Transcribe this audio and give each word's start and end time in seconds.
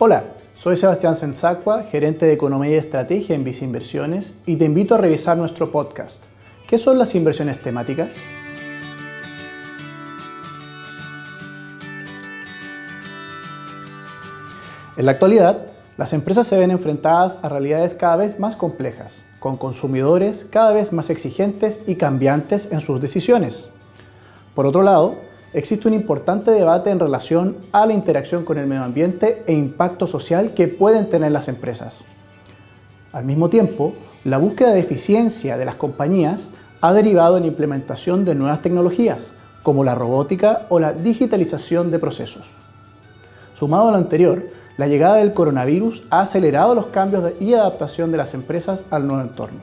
Hola, 0.00 0.26
soy 0.54 0.76
Sebastián 0.76 1.16
Sensacua, 1.16 1.82
gerente 1.82 2.24
de 2.24 2.32
Economía 2.32 2.70
y 2.70 2.74
Estrategia 2.74 3.34
en 3.34 3.42
Visa 3.42 3.64
Inversiones 3.64 4.34
y 4.46 4.54
te 4.54 4.64
invito 4.64 4.94
a 4.94 4.98
revisar 4.98 5.36
nuestro 5.36 5.72
podcast. 5.72 6.22
¿Qué 6.68 6.78
son 6.78 7.00
las 7.00 7.16
inversiones 7.16 7.58
temáticas? 7.58 8.14
En 14.96 15.04
la 15.04 15.10
actualidad, 15.10 15.66
las 15.96 16.12
empresas 16.12 16.46
se 16.46 16.56
ven 16.56 16.70
enfrentadas 16.70 17.40
a 17.42 17.48
realidades 17.48 17.94
cada 17.94 18.18
vez 18.18 18.38
más 18.38 18.54
complejas, 18.54 19.24
con 19.40 19.56
consumidores 19.56 20.44
cada 20.48 20.70
vez 20.70 20.92
más 20.92 21.10
exigentes 21.10 21.80
y 21.88 21.96
cambiantes 21.96 22.70
en 22.70 22.80
sus 22.80 23.00
decisiones. 23.00 23.70
Por 24.54 24.64
otro 24.64 24.82
lado, 24.84 25.16
existe 25.52 25.88
un 25.88 25.94
importante 25.94 26.50
debate 26.50 26.90
en 26.90 27.00
relación 27.00 27.56
a 27.72 27.86
la 27.86 27.92
interacción 27.92 28.44
con 28.44 28.58
el 28.58 28.66
medio 28.66 28.84
ambiente 28.84 29.42
e 29.46 29.52
impacto 29.52 30.06
social 30.06 30.54
que 30.54 30.68
pueden 30.68 31.08
tener 31.08 31.32
las 31.32 31.48
empresas. 31.48 32.00
Al 33.12 33.24
mismo 33.24 33.48
tiempo, 33.48 33.94
la 34.24 34.38
búsqueda 34.38 34.72
de 34.72 34.80
eficiencia 34.80 35.56
de 35.56 35.64
las 35.64 35.76
compañías 35.76 36.50
ha 36.80 36.92
derivado 36.92 37.38
en 37.38 37.46
implementación 37.46 38.24
de 38.24 38.34
nuevas 38.34 38.62
tecnologías, 38.62 39.32
como 39.62 39.84
la 39.84 39.94
robótica 39.94 40.66
o 40.68 40.78
la 40.78 40.92
digitalización 40.92 41.90
de 41.90 41.98
procesos. 41.98 42.50
Sumado 43.54 43.88
a 43.88 43.92
lo 43.92 43.96
anterior, 43.96 44.46
la 44.76 44.86
llegada 44.86 45.16
del 45.16 45.32
coronavirus 45.32 46.04
ha 46.10 46.20
acelerado 46.20 46.74
los 46.74 46.86
cambios 46.86 47.32
y 47.40 47.54
adaptación 47.54 48.12
de 48.12 48.18
las 48.18 48.34
empresas 48.34 48.84
al 48.90 49.06
nuevo 49.06 49.22
entorno. 49.22 49.60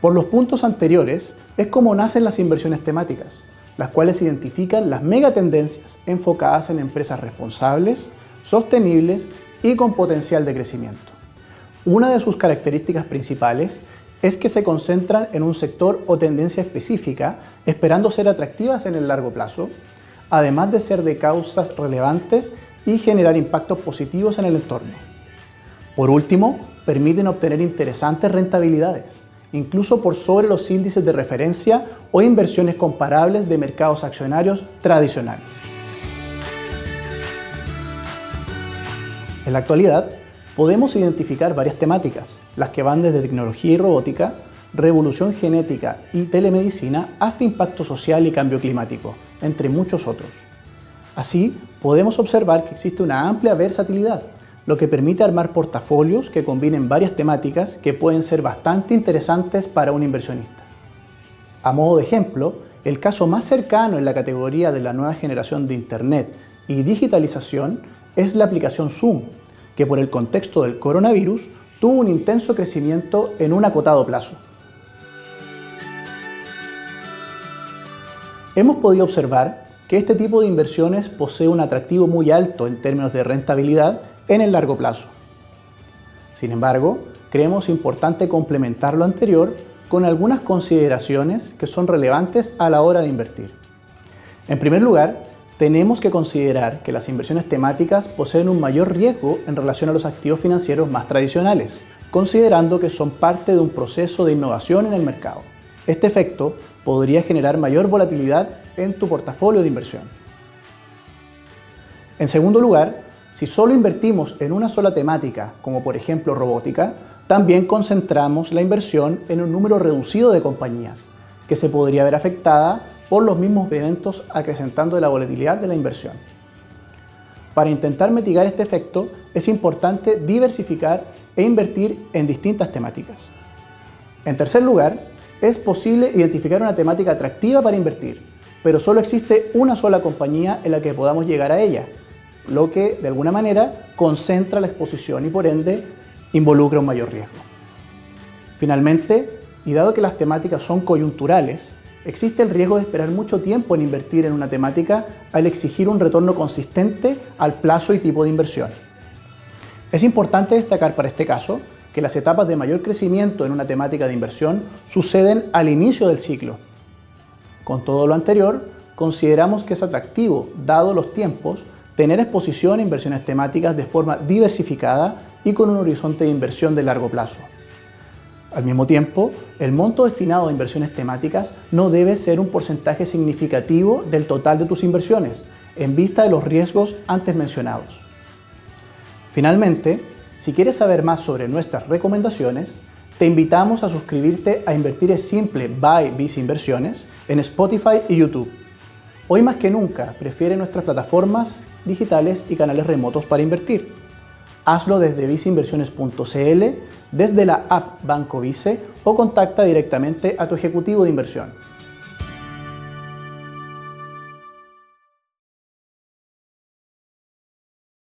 Por 0.00 0.14
los 0.14 0.26
puntos 0.26 0.62
anteriores 0.62 1.34
es 1.56 1.66
como 1.66 1.94
nacen 1.94 2.22
las 2.22 2.38
inversiones 2.38 2.84
temáticas, 2.84 3.46
las 3.76 3.90
cuales 3.90 4.22
identifican 4.22 4.90
las 4.90 5.02
megatendencias 5.02 5.98
enfocadas 6.06 6.70
en 6.70 6.78
empresas 6.78 7.20
responsables, 7.20 8.10
sostenibles 8.42 9.28
y 9.62 9.76
con 9.76 9.94
potencial 9.94 10.44
de 10.44 10.54
crecimiento. 10.54 11.12
Una 11.84 12.10
de 12.10 12.20
sus 12.20 12.36
características 12.36 13.04
principales 13.04 13.80
es 14.22 14.36
que 14.36 14.48
se 14.48 14.64
concentran 14.64 15.28
en 15.32 15.42
un 15.42 15.54
sector 15.54 16.02
o 16.06 16.18
tendencia 16.18 16.62
específica, 16.62 17.38
esperando 17.66 18.10
ser 18.10 18.28
atractivas 18.28 18.86
en 18.86 18.94
el 18.94 19.08
largo 19.08 19.30
plazo, 19.30 19.68
además 20.30 20.72
de 20.72 20.80
ser 20.80 21.02
de 21.02 21.18
causas 21.18 21.76
relevantes 21.76 22.52
y 22.86 22.98
generar 22.98 23.36
impactos 23.36 23.78
positivos 23.78 24.38
en 24.38 24.46
el 24.46 24.56
entorno. 24.56 24.92
Por 25.94 26.10
último, 26.10 26.58
permiten 26.84 27.26
obtener 27.26 27.60
interesantes 27.60 28.32
rentabilidades 28.32 29.25
incluso 29.56 30.00
por 30.02 30.14
sobre 30.14 30.48
los 30.48 30.70
índices 30.70 31.04
de 31.04 31.12
referencia 31.12 31.84
o 32.12 32.22
inversiones 32.22 32.74
comparables 32.74 33.48
de 33.48 33.58
mercados 33.58 34.04
accionarios 34.04 34.64
tradicionales. 34.80 35.44
En 39.44 39.52
la 39.52 39.60
actualidad, 39.60 40.10
podemos 40.56 40.96
identificar 40.96 41.54
varias 41.54 41.76
temáticas, 41.76 42.40
las 42.56 42.70
que 42.70 42.82
van 42.82 43.02
desde 43.02 43.22
tecnología 43.22 43.72
y 43.72 43.76
robótica, 43.76 44.34
revolución 44.74 45.34
genética 45.34 45.98
y 46.12 46.24
telemedicina 46.24 47.10
hasta 47.18 47.44
impacto 47.44 47.84
social 47.84 48.26
y 48.26 48.32
cambio 48.32 48.60
climático, 48.60 49.14
entre 49.40 49.68
muchos 49.68 50.06
otros. 50.06 50.30
Así, 51.14 51.56
podemos 51.80 52.18
observar 52.18 52.64
que 52.64 52.74
existe 52.74 53.02
una 53.02 53.28
amplia 53.28 53.54
versatilidad 53.54 54.22
lo 54.66 54.76
que 54.76 54.88
permite 54.88 55.22
armar 55.22 55.52
portafolios 55.52 56.28
que 56.28 56.44
combinen 56.44 56.88
varias 56.88 57.14
temáticas 57.14 57.78
que 57.78 57.94
pueden 57.94 58.22
ser 58.22 58.42
bastante 58.42 58.94
interesantes 58.94 59.68
para 59.68 59.92
un 59.92 60.02
inversionista. 60.02 60.64
A 61.62 61.72
modo 61.72 61.96
de 61.96 62.02
ejemplo, 62.02 62.54
el 62.84 63.00
caso 63.00 63.26
más 63.26 63.44
cercano 63.44 63.96
en 63.96 64.04
la 64.04 64.14
categoría 64.14 64.72
de 64.72 64.80
la 64.80 64.92
nueva 64.92 65.14
generación 65.14 65.66
de 65.66 65.74
Internet 65.74 66.34
y 66.68 66.82
digitalización 66.82 67.80
es 68.16 68.34
la 68.34 68.44
aplicación 68.44 68.90
Zoom, 68.90 69.22
que 69.76 69.86
por 69.86 69.98
el 69.98 70.10
contexto 70.10 70.62
del 70.62 70.78
coronavirus 70.78 71.48
tuvo 71.80 72.00
un 72.00 72.08
intenso 72.08 72.54
crecimiento 72.54 73.34
en 73.38 73.52
un 73.52 73.64
acotado 73.64 74.04
plazo. 74.06 74.36
Hemos 78.54 78.76
podido 78.76 79.04
observar 79.04 79.66
que 79.86 79.98
este 79.98 80.14
tipo 80.14 80.40
de 80.40 80.46
inversiones 80.46 81.08
posee 81.08 81.46
un 81.46 81.60
atractivo 81.60 82.06
muy 82.06 82.30
alto 82.30 82.66
en 82.66 82.80
términos 82.80 83.12
de 83.12 83.22
rentabilidad 83.22 84.00
en 84.28 84.40
el 84.40 84.52
largo 84.52 84.76
plazo. 84.76 85.08
Sin 86.34 86.52
embargo, 86.52 86.98
creemos 87.30 87.68
importante 87.68 88.28
complementar 88.28 88.94
lo 88.94 89.04
anterior 89.04 89.56
con 89.88 90.04
algunas 90.04 90.40
consideraciones 90.40 91.54
que 91.58 91.66
son 91.66 91.86
relevantes 91.86 92.54
a 92.58 92.68
la 92.70 92.82
hora 92.82 93.00
de 93.00 93.08
invertir. 93.08 93.52
En 94.48 94.58
primer 94.58 94.82
lugar, 94.82 95.24
tenemos 95.58 96.00
que 96.00 96.10
considerar 96.10 96.82
que 96.82 96.92
las 96.92 97.08
inversiones 97.08 97.48
temáticas 97.48 98.08
poseen 98.08 98.48
un 98.48 98.60
mayor 98.60 98.94
riesgo 98.94 99.38
en 99.46 99.56
relación 99.56 99.88
a 99.88 99.92
los 99.92 100.04
activos 100.04 100.40
financieros 100.40 100.90
más 100.90 101.08
tradicionales, 101.08 101.80
considerando 102.10 102.78
que 102.78 102.90
son 102.90 103.10
parte 103.10 103.52
de 103.52 103.58
un 103.58 103.70
proceso 103.70 104.24
de 104.24 104.32
innovación 104.32 104.86
en 104.86 104.92
el 104.92 105.02
mercado. 105.02 105.40
Este 105.86 106.06
efecto 106.06 106.56
podría 106.84 107.22
generar 107.22 107.56
mayor 107.58 107.88
volatilidad 107.88 108.48
en 108.76 108.98
tu 108.98 109.08
portafolio 109.08 109.62
de 109.62 109.68
inversión. 109.68 110.02
En 112.18 112.28
segundo 112.28 112.60
lugar, 112.60 113.05
si 113.36 113.46
solo 113.46 113.74
invertimos 113.74 114.34
en 114.40 114.50
una 114.50 114.66
sola 114.66 114.94
temática, 114.94 115.52
como 115.60 115.84
por 115.84 115.94
ejemplo 115.94 116.34
robótica, 116.34 116.94
también 117.26 117.66
concentramos 117.66 118.50
la 118.50 118.62
inversión 118.62 119.20
en 119.28 119.42
un 119.42 119.52
número 119.52 119.78
reducido 119.78 120.32
de 120.32 120.40
compañías, 120.40 121.04
que 121.46 121.54
se 121.54 121.68
podría 121.68 122.02
ver 122.02 122.14
afectada 122.14 122.86
por 123.10 123.22
los 123.22 123.38
mismos 123.38 123.70
eventos 123.70 124.24
acrecentando 124.30 124.98
la 124.98 125.08
volatilidad 125.08 125.58
de 125.58 125.66
la 125.66 125.74
inversión. 125.74 126.14
Para 127.52 127.68
intentar 127.68 128.10
mitigar 128.10 128.46
este 128.46 128.62
efecto, 128.62 129.10
es 129.34 129.48
importante 129.48 130.16
diversificar 130.18 131.04
e 131.36 131.42
invertir 131.42 132.06
en 132.14 132.26
distintas 132.26 132.72
temáticas. 132.72 133.28
En 134.24 134.38
tercer 134.38 134.62
lugar, 134.62 134.98
es 135.42 135.58
posible 135.58 136.10
identificar 136.14 136.62
una 136.62 136.74
temática 136.74 137.10
atractiva 137.10 137.60
para 137.60 137.76
invertir, 137.76 138.24
pero 138.62 138.80
solo 138.80 138.98
existe 138.98 139.50
una 139.52 139.76
sola 139.76 140.00
compañía 140.00 140.60
en 140.64 140.72
la 140.72 140.80
que 140.80 140.94
podamos 140.94 141.26
llegar 141.26 141.52
a 141.52 141.60
ella, 141.60 141.86
lo 142.48 142.70
que 142.70 142.98
de 143.00 143.08
alguna 143.08 143.32
manera 143.32 143.90
concentra 143.96 144.60
la 144.60 144.66
exposición 144.66 145.26
y 145.26 145.30
por 145.30 145.46
ende 145.46 145.84
involucra 146.32 146.80
un 146.80 146.86
mayor 146.86 147.12
riesgo. 147.12 147.34
Finalmente, 148.56 149.38
y 149.64 149.72
dado 149.72 149.94
que 149.94 150.00
las 150.00 150.16
temáticas 150.16 150.62
son 150.62 150.80
coyunturales, 150.80 151.74
existe 152.04 152.42
el 152.42 152.50
riesgo 152.50 152.76
de 152.76 152.82
esperar 152.82 153.10
mucho 153.10 153.40
tiempo 153.40 153.74
en 153.74 153.82
invertir 153.82 154.24
en 154.24 154.32
una 154.32 154.48
temática 154.48 155.06
al 155.32 155.46
exigir 155.46 155.88
un 155.88 156.00
retorno 156.00 156.34
consistente 156.34 157.18
al 157.38 157.54
plazo 157.54 157.92
y 157.92 157.98
tipo 157.98 158.22
de 158.22 158.30
inversión. 158.30 158.70
Es 159.92 160.02
importante 160.02 160.54
destacar 160.54 160.94
para 160.94 161.08
este 161.08 161.26
caso 161.26 161.60
que 161.92 162.02
las 162.02 162.14
etapas 162.14 162.46
de 162.46 162.56
mayor 162.56 162.82
crecimiento 162.82 163.46
en 163.46 163.52
una 163.52 163.66
temática 163.66 164.06
de 164.06 164.12
inversión 164.12 164.62
suceden 164.86 165.46
al 165.52 165.68
inicio 165.68 166.08
del 166.08 166.18
ciclo. 166.18 166.58
Con 167.64 167.84
todo 167.84 168.06
lo 168.06 168.14
anterior, 168.14 168.68
consideramos 168.94 169.64
que 169.64 169.74
es 169.74 169.82
atractivo, 169.82 170.48
dado 170.64 170.92
los 170.94 171.12
tiempos, 171.12 171.64
tener 171.96 172.20
exposición 172.20 172.78
a 172.78 172.82
inversiones 172.82 173.24
temáticas 173.24 173.76
de 173.76 173.86
forma 173.86 174.18
diversificada 174.18 175.22
y 175.44 175.52
con 175.52 175.70
un 175.70 175.78
horizonte 175.78 176.24
de 176.24 176.30
inversión 176.30 176.74
de 176.74 176.82
largo 176.82 177.08
plazo. 177.08 177.40
Al 178.54 178.64
mismo 178.64 178.86
tiempo, 178.86 179.32
el 179.58 179.72
monto 179.72 180.04
destinado 180.04 180.48
a 180.48 180.52
inversiones 180.52 180.94
temáticas 180.94 181.52
no 181.72 181.90
debe 181.90 182.16
ser 182.16 182.40
un 182.40 182.48
porcentaje 182.48 183.04
significativo 183.04 184.04
del 184.10 184.26
total 184.26 184.58
de 184.58 184.66
tus 184.66 184.82
inversiones, 184.84 185.42
en 185.76 185.96
vista 185.96 186.22
de 186.22 186.30
los 186.30 186.44
riesgos 186.44 186.96
antes 187.06 187.34
mencionados. 187.34 188.00
Finalmente, 189.32 190.00
si 190.38 190.52
quieres 190.52 190.76
saber 190.76 191.02
más 191.02 191.20
sobre 191.20 191.48
nuestras 191.48 191.88
recomendaciones, 191.88 192.74
te 193.18 193.26
invitamos 193.26 193.82
a 193.82 193.88
suscribirte 193.88 194.62
a 194.66 194.74
Invertir 194.74 195.10
es 195.10 195.26
Simple 195.26 195.68
by 195.68 196.10
Visa 196.16 196.40
Inversiones 196.40 197.06
en 197.28 197.40
Spotify 197.40 198.00
y 198.08 198.16
YouTube. 198.16 198.50
Hoy 199.28 199.42
más 199.42 199.56
que 199.56 199.70
nunca, 199.70 200.14
prefiere 200.20 200.56
nuestras 200.56 200.84
plataformas 200.84 201.64
digitales 201.84 202.44
y 202.48 202.54
canales 202.54 202.86
remotos 202.86 203.26
para 203.26 203.42
invertir. 203.42 203.92
Hazlo 204.64 205.00
desde 205.00 205.26
viceinversiones.cl, 205.26 206.64
desde 207.10 207.44
la 207.44 207.64
app 207.68 208.04
Banco 208.04 208.40
Vice 208.40 208.78
o 209.02 209.16
contacta 209.16 209.64
directamente 209.64 210.36
a 210.38 210.46
tu 210.46 210.54
ejecutivo 210.54 211.02
de 211.02 211.10
inversión. 211.10 211.52